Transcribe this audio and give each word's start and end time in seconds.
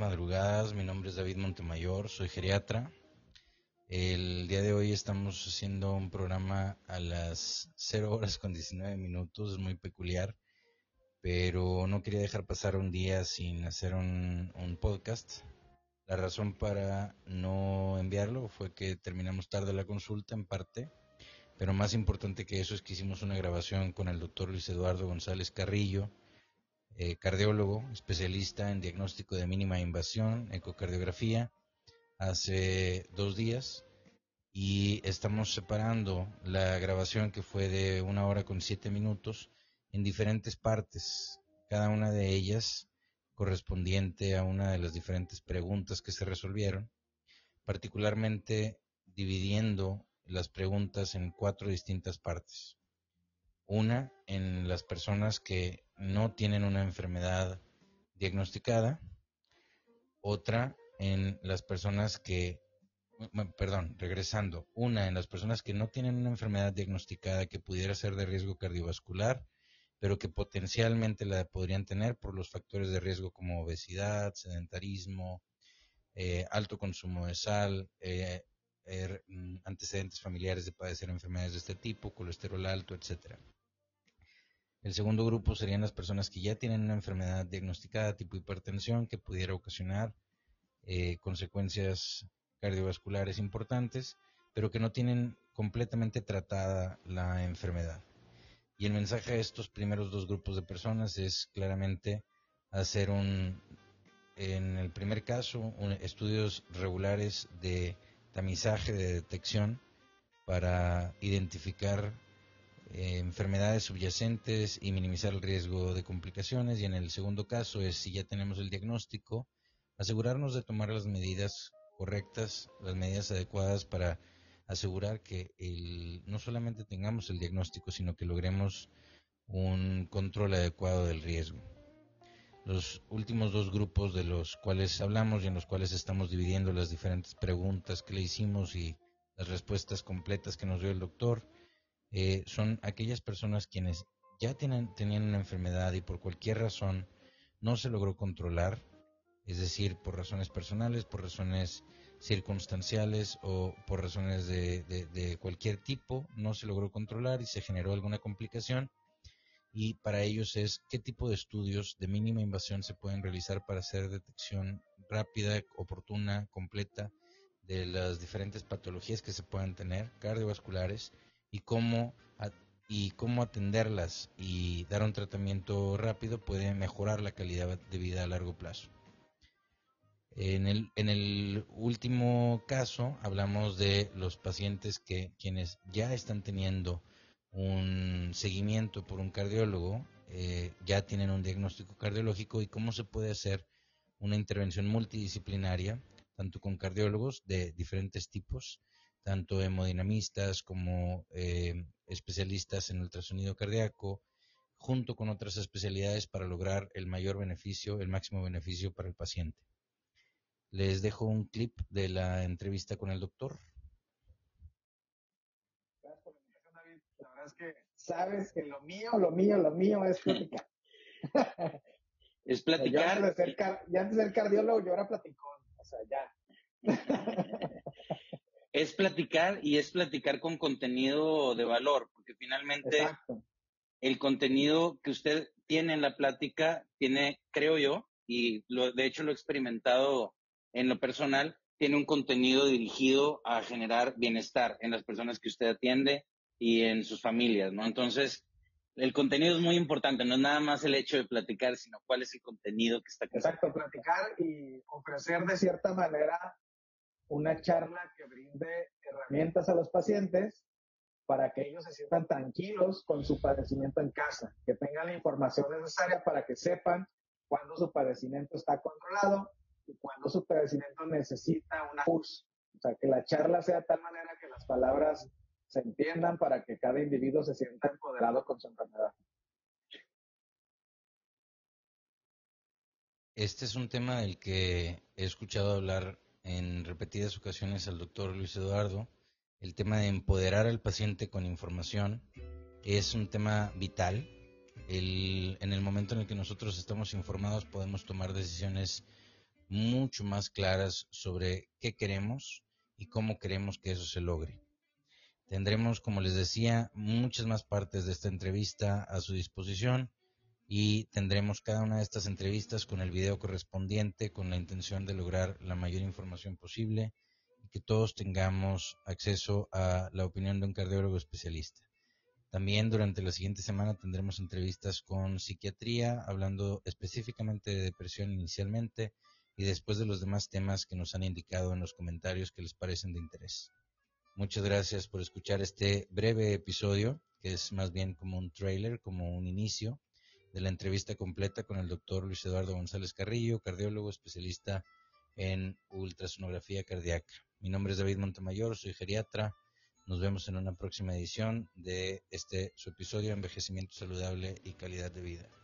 Madrugadas, 0.00 0.72
mi 0.72 0.82
nombre 0.82 1.10
es 1.10 1.16
David 1.16 1.36
Montemayor, 1.36 2.08
soy 2.08 2.30
geriatra. 2.30 2.90
El 3.86 4.48
día 4.48 4.62
de 4.62 4.72
hoy 4.72 4.92
estamos 4.92 5.46
haciendo 5.46 5.92
un 5.92 6.08
programa 6.08 6.78
a 6.86 6.98
las 7.00 7.68
0 7.76 8.10
horas 8.10 8.38
con 8.38 8.54
19 8.54 8.96
minutos, 8.96 9.52
es 9.52 9.58
muy 9.58 9.74
peculiar, 9.74 10.34
pero 11.20 11.86
no 11.86 12.02
quería 12.02 12.20
dejar 12.20 12.46
pasar 12.46 12.76
un 12.76 12.90
día 12.90 13.26
sin 13.26 13.66
hacer 13.66 13.92
un, 13.92 14.50
un 14.54 14.78
podcast. 14.78 15.42
La 16.06 16.16
razón 16.16 16.54
para 16.54 17.14
no 17.26 17.98
enviarlo 17.98 18.48
fue 18.48 18.72
que 18.72 18.96
terminamos 18.96 19.50
tarde 19.50 19.74
la 19.74 19.84
consulta 19.84 20.34
en 20.34 20.46
parte, 20.46 20.90
pero 21.58 21.74
más 21.74 21.92
importante 21.92 22.46
que 22.46 22.58
eso 22.58 22.74
es 22.74 22.80
que 22.80 22.94
hicimos 22.94 23.20
una 23.20 23.36
grabación 23.36 23.92
con 23.92 24.08
el 24.08 24.18
doctor 24.18 24.48
Luis 24.48 24.66
Eduardo 24.70 25.06
González 25.06 25.50
Carrillo, 25.50 26.10
eh, 26.96 27.16
cardiólogo, 27.16 27.88
especialista 27.92 28.70
en 28.70 28.80
diagnóstico 28.80 29.36
de 29.36 29.46
mínima 29.46 29.80
invasión, 29.80 30.48
ecocardiografía, 30.52 31.52
hace 32.18 33.08
dos 33.16 33.36
días 33.36 33.84
y 34.52 35.00
estamos 35.04 35.54
separando 35.54 36.28
la 36.44 36.78
grabación 36.78 37.30
que 37.30 37.42
fue 37.42 37.68
de 37.68 38.02
una 38.02 38.26
hora 38.26 38.44
con 38.44 38.60
siete 38.60 38.90
minutos 38.90 39.50
en 39.92 40.02
diferentes 40.02 40.56
partes, 40.56 41.40
cada 41.68 41.88
una 41.88 42.10
de 42.10 42.28
ellas 42.28 42.88
correspondiente 43.34 44.36
a 44.36 44.42
una 44.42 44.70
de 44.70 44.78
las 44.78 44.92
diferentes 44.92 45.40
preguntas 45.40 46.02
que 46.02 46.12
se 46.12 46.24
resolvieron, 46.24 46.90
particularmente 47.64 48.78
dividiendo 49.06 50.06
las 50.26 50.48
preguntas 50.48 51.14
en 51.14 51.30
cuatro 51.30 51.68
distintas 51.68 52.18
partes. 52.18 52.76
Una 53.72 54.12
en 54.26 54.66
las 54.66 54.82
personas 54.82 55.38
que 55.38 55.84
no 55.96 56.34
tienen 56.34 56.64
una 56.64 56.82
enfermedad 56.82 57.62
diagnosticada, 58.16 59.00
otra 60.20 60.76
en 60.98 61.38
las 61.44 61.62
personas 61.62 62.18
que, 62.18 62.60
perdón, 63.56 63.94
regresando, 63.96 64.66
una 64.74 65.06
en 65.06 65.14
las 65.14 65.28
personas 65.28 65.62
que 65.62 65.72
no 65.72 65.86
tienen 65.86 66.16
una 66.16 66.30
enfermedad 66.30 66.72
diagnosticada 66.72 67.46
que 67.46 67.60
pudiera 67.60 67.94
ser 67.94 68.16
de 68.16 68.26
riesgo 68.26 68.58
cardiovascular, 68.58 69.46
pero 70.00 70.18
que 70.18 70.28
potencialmente 70.28 71.24
la 71.24 71.44
podrían 71.44 71.84
tener 71.84 72.16
por 72.16 72.34
los 72.34 72.50
factores 72.50 72.90
de 72.90 72.98
riesgo 72.98 73.30
como 73.30 73.62
obesidad, 73.62 74.34
sedentarismo, 74.34 75.44
eh, 76.16 76.44
alto 76.50 76.76
consumo 76.76 77.28
de 77.28 77.36
sal, 77.36 77.88
eh, 78.00 78.42
er, 78.84 79.22
mm, 79.28 79.58
antecedentes 79.62 80.20
familiares 80.20 80.64
de 80.64 80.72
padecer 80.72 81.08
enfermedades 81.08 81.52
de 81.52 81.58
este 81.58 81.76
tipo, 81.76 82.12
colesterol 82.12 82.66
alto, 82.66 82.96
etcétera. 82.96 83.38
El 84.82 84.94
segundo 84.94 85.26
grupo 85.26 85.54
serían 85.54 85.82
las 85.82 85.92
personas 85.92 86.30
que 86.30 86.40
ya 86.40 86.54
tienen 86.54 86.82
una 86.82 86.94
enfermedad 86.94 87.44
diagnosticada 87.44 88.16
tipo 88.16 88.36
hipertensión 88.36 89.06
que 89.06 89.18
pudiera 89.18 89.52
ocasionar 89.52 90.14
eh, 90.84 91.18
consecuencias 91.18 92.26
cardiovasculares 92.60 93.38
importantes, 93.38 94.16
pero 94.54 94.70
que 94.70 94.80
no 94.80 94.90
tienen 94.90 95.36
completamente 95.52 96.22
tratada 96.22 96.98
la 97.04 97.44
enfermedad. 97.44 98.02
Y 98.78 98.86
el 98.86 98.94
mensaje 98.94 99.32
a 99.32 99.36
estos 99.36 99.68
primeros 99.68 100.10
dos 100.10 100.26
grupos 100.26 100.56
de 100.56 100.62
personas 100.62 101.18
es 101.18 101.50
claramente 101.52 102.24
hacer 102.70 103.10
un, 103.10 103.60
en 104.36 104.78
el 104.78 104.90
primer 104.90 105.22
caso, 105.24 105.74
estudios 106.00 106.64
regulares 106.70 107.48
de 107.60 107.96
tamizaje 108.32 108.92
de 108.94 109.12
detección 109.12 109.78
para 110.46 111.14
identificar 111.20 112.14
enfermedades 112.92 113.84
subyacentes 113.84 114.78
y 114.82 114.92
minimizar 114.92 115.32
el 115.32 115.42
riesgo 115.42 115.94
de 115.94 116.04
complicaciones. 116.04 116.80
Y 116.80 116.84
en 116.84 116.94
el 116.94 117.10
segundo 117.10 117.46
caso 117.46 117.80
es 117.80 117.96
si 117.96 118.12
ya 118.12 118.24
tenemos 118.24 118.58
el 118.58 118.70
diagnóstico, 118.70 119.48
asegurarnos 119.96 120.54
de 120.54 120.62
tomar 120.62 120.90
las 120.90 121.06
medidas 121.06 121.72
correctas, 121.96 122.68
las 122.80 122.96
medidas 122.96 123.30
adecuadas 123.30 123.84
para 123.84 124.18
asegurar 124.66 125.20
que 125.22 125.52
el, 125.58 126.22
no 126.26 126.38
solamente 126.38 126.84
tengamos 126.84 127.28
el 127.30 127.38
diagnóstico, 127.38 127.90
sino 127.90 128.16
que 128.16 128.24
logremos 128.24 128.88
un 129.46 130.06
control 130.10 130.54
adecuado 130.54 131.06
del 131.06 131.22
riesgo. 131.22 131.60
Los 132.64 133.02
últimos 133.08 133.52
dos 133.52 133.72
grupos 133.72 134.14
de 134.14 134.24
los 134.24 134.56
cuales 134.56 135.00
hablamos 135.00 135.42
y 135.42 135.48
en 135.48 135.54
los 135.54 135.66
cuales 135.66 135.92
estamos 135.92 136.30
dividiendo 136.30 136.72
las 136.72 136.90
diferentes 136.90 137.34
preguntas 137.34 138.02
que 138.02 138.14
le 138.14 138.20
hicimos 138.20 138.76
y 138.76 138.96
las 139.36 139.48
respuestas 139.48 140.02
completas 140.02 140.56
que 140.56 140.66
nos 140.66 140.80
dio 140.80 140.90
el 140.90 141.00
doctor 141.00 141.42
eh, 142.12 142.42
son 142.46 142.78
aquellas 142.82 143.20
personas 143.20 143.66
quienes 143.66 144.04
ya 144.40 144.54
tienen, 144.54 144.92
tenían 144.94 145.22
una 145.24 145.38
enfermedad 145.38 145.92
y 145.92 146.00
por 146.00 146.20
cualquier 146.20 146.58
razón 146.58 147.06
no 147.60 147.76
se 147.76 147.90
logró 147.90 148.16
controlar, 148.16 148.82
es 149.44 149.58
decir, 149.58 149.96
por 149.96 150.16
razones 150.16 150.48
personales, 150.48 151.04
por 151.04 151.22
razones 151.22 151.84
circunstanciales 152.20 153.38
o 153.42 153.74
por 153.86 154.02
razones 154.02 154.46
de, 154.46 155.38
cualquier 155.40 155.78
tipo 155.78 156.28
no 156.36 156.54
se 156.54 156.66
logró 156.66 156.90
controlar 156.90 157.40
y 157.40 157.46
se 157.46 157.60
generó 157.60 157.92
alguna 157.92 158.18
complicación. 158.18 158.90
Y 159.72 159.94
para 159.94 160.22
ellos 160.22 160.56
es 160.56 160.82
qué 160.90 160.98
tipo 160.98 161.28
de 161.28 161.34
estudios 161.34 161.96
de 161.98 162.08
mínima 162.08 162.42
invasión 162.42 162.82
se 162.82 162.94
pueden 162.94 163.22
realizar 163.22 163.64
para 163.66 163.80
hacer 163.80 164.08
detección 164.08 164.82
rápida, 165.08 165.60
oportuna, 165.76 166.46
completa 166.50 167.10
de 167.62 167.86
las 167.86 168.20
diferentes 168.20 168.64
patologías 168.64 169.22
que 169.22 169.32
se 169.32 169.44
puedan 169.44 169.76
tener 169.76 170.10
cardiovasculares 170.18 171.12
y 171.50 171.60
cómo 171.60 172.14
y 172.92 173.12
cómo 173.12 173.42
atenderlas 173.42 174.30
y 174.36 174.84
dar 174.86 175.04
un 175.04 175.12
tratamiento 175.12 175.96
rápido 175.96 176.44
puede 176.44 176.74
mejorar 176.74 177.20
la 177.20 177.30
calidad 177.30 177.78
de 177.78 177.98
vida 177.98 178.24
a 178.24 178.26
largo 178.26 178.58
plazo. 178.58 178.88
En 180.34 180.66
el, 180.66 180.90
en 180.96 181.08
el 181.08 181.64
último 181.76 182.64
caso 182.66 183.16
hablamos 183.22 183.78
de 183.78 184.10
los 184.16 184.36
pacientes 184.36 184.98
que 184.98 185.32
quienes 185.38 185.78
ya 185.92 186.12
están 186.12 186.42
teniendo 186.42 187.00
un 187.52 188.32
seguimiento 188.34 189.06
por 189.06 189.20
un 189.20 189.30
cardiólogo, 189.30 190.04
eh, 190.28 190.72
ya 190.84 191.06
tienen 191.06 191.30
un 191.30 191.44
diagnóstico 191.44 191.96
cardiológico 191.96 192.60
y 192.60 192.66
cómo 192.66 192.90
se 192.90 193.04
puede 193.04 193.30
hacer 193.30 193.64
una 194.18 194.34
intervención 194.34 194.86
multidisciplinaria, 194.88 196.02
tanto 196.34 196.58
con 196.58 196.76
cardiólogos 196.76 197.44
de 197.46 197.70
diferentes 197.70 198.28
tipos, 198.28 198.80
tanto 199.22 199.62
hemodinamistas 199.62 200.62
como 200.62 201.26
eh, 201.30 201.84
especialistas 202.06 202.90
en 202.90 203.00
ultrasonido 203.00 203.54
cardíaco, 203.54 204.22
junto 204.76 205.14
con 205.14 205.28
otras 205.28 205.56
especialidades 205.56 206.26
para 206.26 206.46
lograr 206.46 206.88
el 206.94 207.06
mayor 207.06 207.38
beneficio, 207.38 208.00
el 208.00 208.08
máximo 208.08 208.42
beneficio 208.42 208.92
para 208.92 209.08
el 209.08 209.14
paciente. 209.14 209.58
Les 210.70 211.02
dejo 211.02 211.26
un 211.26 211.44
clip 211.44 211.78
de 211.90 212.08
la 212.08 212.44
entrevista 212.44 212.96
con 212.96 213.10
el 213.10 213.20
doctor. 213.20 213.58
Gracias 216.02 216.22
por 216.22 216.34
la 216.34 216.40
invitación, 216.40 216.74
David. 216.74 217.00
La 217.18 217.28
verdad 217.28 217.46
es 217.46 217.54
que 217.54 217.74
sabes 217.96 218.52
que 218.52 218.62
lo 218.62 218.80
mío, 218.82 219.10
lo 219.18 219.30
mío, 219.32 219.58
lo 219.58 219.70
mío 219.72 220.04
es 220.04 220.20
platicar. 220.20 220.66
es 222.44 222.62
platicar. 222.62 223.34
ya, 223.88 224.00
antes 224.00 224.16
de 224.16 224.24
ser, 224.24 224.32
cardiólogo, 224.32 224.84
yo 224.84 224.92
era 224.94 225.06
platicón. 225.06 225.58
O 225.76 225.84
sea, 225.84 225.98
ya. 226.08 226.34
es 228.72 228.94
platicar 228.94 229.58
y 229.62 229.78
es 229.78 229.90
platicar 229.90 230.40
con 230.40 230.56
contenido 230.56 231.54
de 231.54 231.64
valor, 231.64 232.08
porque 232.12 232.34
finalmente 232.34 233.08
el 234.00 234.18
contenido 234.18 234.98
que 235.02 235.10
usted 235.10 235.48
tiene 235.66 235.92
en 235.92 236.00
la 236.00 236.16
plática 236.16 236.84
tiene, 236.98 237.40
creo 237.50 237.78
yo, 237.78 238.08
y 238.26 238.64
lo, 238.68 238.92
de 238.92 239.04
hecho 239.06 239.24
lo 239.24 239.30
he 239.30 239.34
experimentado 239.34 240.34
en 240.72 240.88
lo 240.88 241.00
personal, 241.00 241.56
tiene 241.78 241.96
un 241.96 242.04
contenido 242.04 242.66
dirigido 242.66 243.40
a 243.44 243.62
generar 243.62 244.14
bienestar 244.16 244.76
en 244.80 244.90
las 244.90 245.02
personas 245.02 245.40
que 245.40 245.48
usted 245.48 245.66
atiende 245.66 246.24
y 246.58 246.82
en 246.82 247.04
sus 247.04 247.20
familias, 247.20 247.72
¿no? 247.72 247.86
Entonces, 247.86 248.44
el 248.96 249.12
contenido 249.12 249.56
es 249.56 249.62
muy 249.62 249.76
importante, 249.76 250.24
no 250.24 250.34
es 250.34 250.40
nada 250.40 250.60
más 250.60 250.84
el 250.84 250.94
hecho 250.94 251.16
de 251.16 251.24
platicar, 251.24 251.76
sino 251.76 251.98
cuál 252.06 252.22
es 252.22 252.34
el 252.34 252.42
contenido 252.42 253.00
que 253.00 253.08
está 253.08 253.24
Exacto, 253.24 253.72
platicar 253.72 254.34
y 254.38 254.82
ofrecer 254.88 255.42
de 255.44 255.56
cierta 255.56 255.94
manera 255.94 256.38
una 257.30 257.60
charla 257.60 258.12
que 258.16 258.26
brinde 258.26 258.90
herramientas 259.02 259.68
a 259.68 259.74
los 259.74 259.88
pacientes 259.88 260.64
para 261.26 261.52
que 261.52 261.62
ellos 261.62 261.84
se 261.84 261.92
sientan 261.92 262.26
tranquilos 262.26 263.04
con 263.04 263.24
su 263.24 263.40
padecimiento 263.40 264.00
en 264.00 264.10
casa, 264.10 264.54
que 264.66 264.74
tengan 264.74 265.06
la 265.06 265.14
información 265.14 265.66
necesaria 265.70 266.22
para 266.24 266.44
que 266.44 266.56
sepan 266.56 267.06
cuándo 267.48 267.76
su 267.76 267.90
padecimiento 267.92 268.56
está 268.56 268.80
controlado 268.80 269.50
cuando 270.00 270.28
su 270.28 270.44
padecimiento 270.44 271.06
necesita 271.06 271.90
una 271.92 272.04
push. 272.04 272.42
O 272.76 272.80
sea, 272.80 272.94
que 272.94 273.08
la 273.08 273.24
charla 273.24 273.62
sea 273.62 273.80
de 273.80 273.86
tal 273.86 274.00
manera 274.00 274.36
que 274.40 274.48
las 274.48 274.64
palabras 274.64 275.28
se 275.66 275.80
entiendan 275.80 276.38
para 276.38 276.64
que 276.64 276.78
cada 276.78 277.00
individuo 277.00 277.42
se 277.42 277.54
sienta 277.54 277.88
empoderado 277.88 278.44
con 278.44 278.60
su 278.60 278.68
enfermedad. 278.68 279.12
Este 283.34 283.64
es 283.64 283.74
un 283.74 283.88
tema 283.88 284.20
del 284.20 284.38
que 284.38 285.02
he 285.16 285.24
escuchado 285.24 285.76
hablar 285.76 286.18
en 286.44 286.84
repetidas 286.84 287.36
ocasiones 287.36 287.88
al 287.88 287.98
doctor 287.98 288.34
Luis 288.34 288.56
Eduardo. 288.56 289.08
El 289.60 289.74
tema 289.74 289.98
de 289.98 290.08
empoderar 290.08 290.66
al 290.66 290.80
paciente 290.80 291.28
con 291.28 291.44
información 291.44 292.22
es 292.82 293.14
un 293.14 293.28
tema 293.28 293.72
vital. 293.76 294.28
en 294.88 295.72
el 295.72 295.80
momento 295.82 296.14
en 296.14 296.22
el 296.22 296.26
que 296.26 296.34
nosotros 296.34 296.78
estamos 296.78 297.14
informados 297.14 297.64
podemos 297.64 298.04
tomar 298.04 298.32
decisiones 298.32 299.04
mucho 299.68 300.24
más 300.24 300.50
claras 300.50 301.06
sobre 301.10 301.68
qué 301.78 301.94
queremos 301.94 302.64
y 302.96 303.06
cómo 303.06 303.38
queremos 303.38 303.78
que 303.78 303.92
eso 303.92 304.04
se 304.04 304.20
logre. 304.20 304.60
Tendremos, 305.46 306.00
como 306.00 306.20
les 306.20 306.34
decía, 306.34 306.90
muchas 306.94 307.46
más 307.46 307.62
partes 307.62 308.04
de 308.04 308.12
esta 308.12 308.28
entrevista 308.28 309.04
a 309.04 309.20
su 309.20 309.32
disposición 309.32 310.10
y 310.72 311.06
tendremos 311.06 311.62
cada 311.62 311.82
una 311.82 311.96
de 311.96 312.04
estas 312.04 312.26
entrevistas 312.26 312.86
con 312.86 313.00
el 313.00 313.10
video 313.10 313.40
correspondiente 313.40 314.30
con 314.30 314.50
la 314.50 314.56
intención 314.56 315.04
de 315.04 315.14
lograr 315.14 315.60
la 315.60 315.74
mayor 315.74 316.02
información 316.02 316.56
posible 316.56 317.12
y 317.64 317.68
que 317.70 317.80
todos 317.80 318.14
tengamos 318.14 318.96
acceso 319.04 319.68
a 319.72 320.08
la 320.12 320.24
opinión 320.24 320.60
de 320.60 320.66
un 320.66 320.72
cardiólogo 320.72 321.16
especialista. 321.16 321.82
También 322.50 322.88
durante 322.88 323.20
la 323.20 323.32
siguiente 323.32 323.62
semana 323.62 323.96
tendremos 323.96 324.38
entrevistas 324.38 325.02
con 325.02 325.40
psiquiatría, 325.40 326.22
hablando 326.28 326.82
específicamente 326.84 327.74
de 327.74 327.82
depresión 327.82 328.30
inicialmente 328.30 329.12
y 329.56 329.64
después 329.64 329.98
de 329.98 330.06
los 330.06 330.20
demás 330.20 330.50
temas 330.50 330.86
que 330.86 330.94
nos 330.94 331.16
han 331.16 331.24
indicado 331.24 331.72
en 331.72 331.80
los 331.80 331.94
comentarios 331.94 332.52
que 332.52 332.62
les 332.62 332.74
parecen 332.74 333.12
de 333.12 333.18
interés. 333.18 333.72
Muchas 334.36 334.62
gracias 334.62 335.08
por 335.08 335.20
escuchar 335.20 335.62
este 335.62 336.06
breve 336.10 336.52
episodio, 336.52 337.20
que 337.42 337.54
es 337.54 337.72
más 337.72 337.90
bien 337.90 338.14
como 338.14 338.38
un 338.38 338.52
trailer, 338.52 339.00
como 339.00 339.36
un 339.36 339.48
inicio 339.48 340.00
de 340.52 340.60
la 340.60 340.68
entrevista 340.68 341.14
completa 341.14 341.62
con 341.62 341.78
el 341.78 341.88
doctor 341.88 342.24
Luis 342.24 342.44
Eduardo 342.44 342.74
González 342.74 343.12
Carrillo, 343.12 343.60
cardiólogo 343.60 344.10
especialista 344.10 344.84
en 345.36 345.78
ultrasonografía 345.88 346.84
cardíaca. 346.84 347.32
Mi 347.60 347.68
nombre 347.68 347.92
es 347.92 347.98
David 347.98 348.18
Montemayor, 348.18 348.76
soy 348.76 348.92
geriatra 348.92 349.54
nos 350.10 350.18
vemos 350.18 350.48
en 350.48 350.56
una 350.56 350.74
próxima 350.74 351.14
edición 351.14 351.70
de 351.74 352.24
este 352.30 352.72
su 352.74 352.90
episodio 352.90 353.32
Envejecimiento 353.32 353.94
Saludable 353.94 354.56
y 354.64 354.74
Calidad 354.74 355.12
de 355.12 355.20
Vida. 355.20 355.59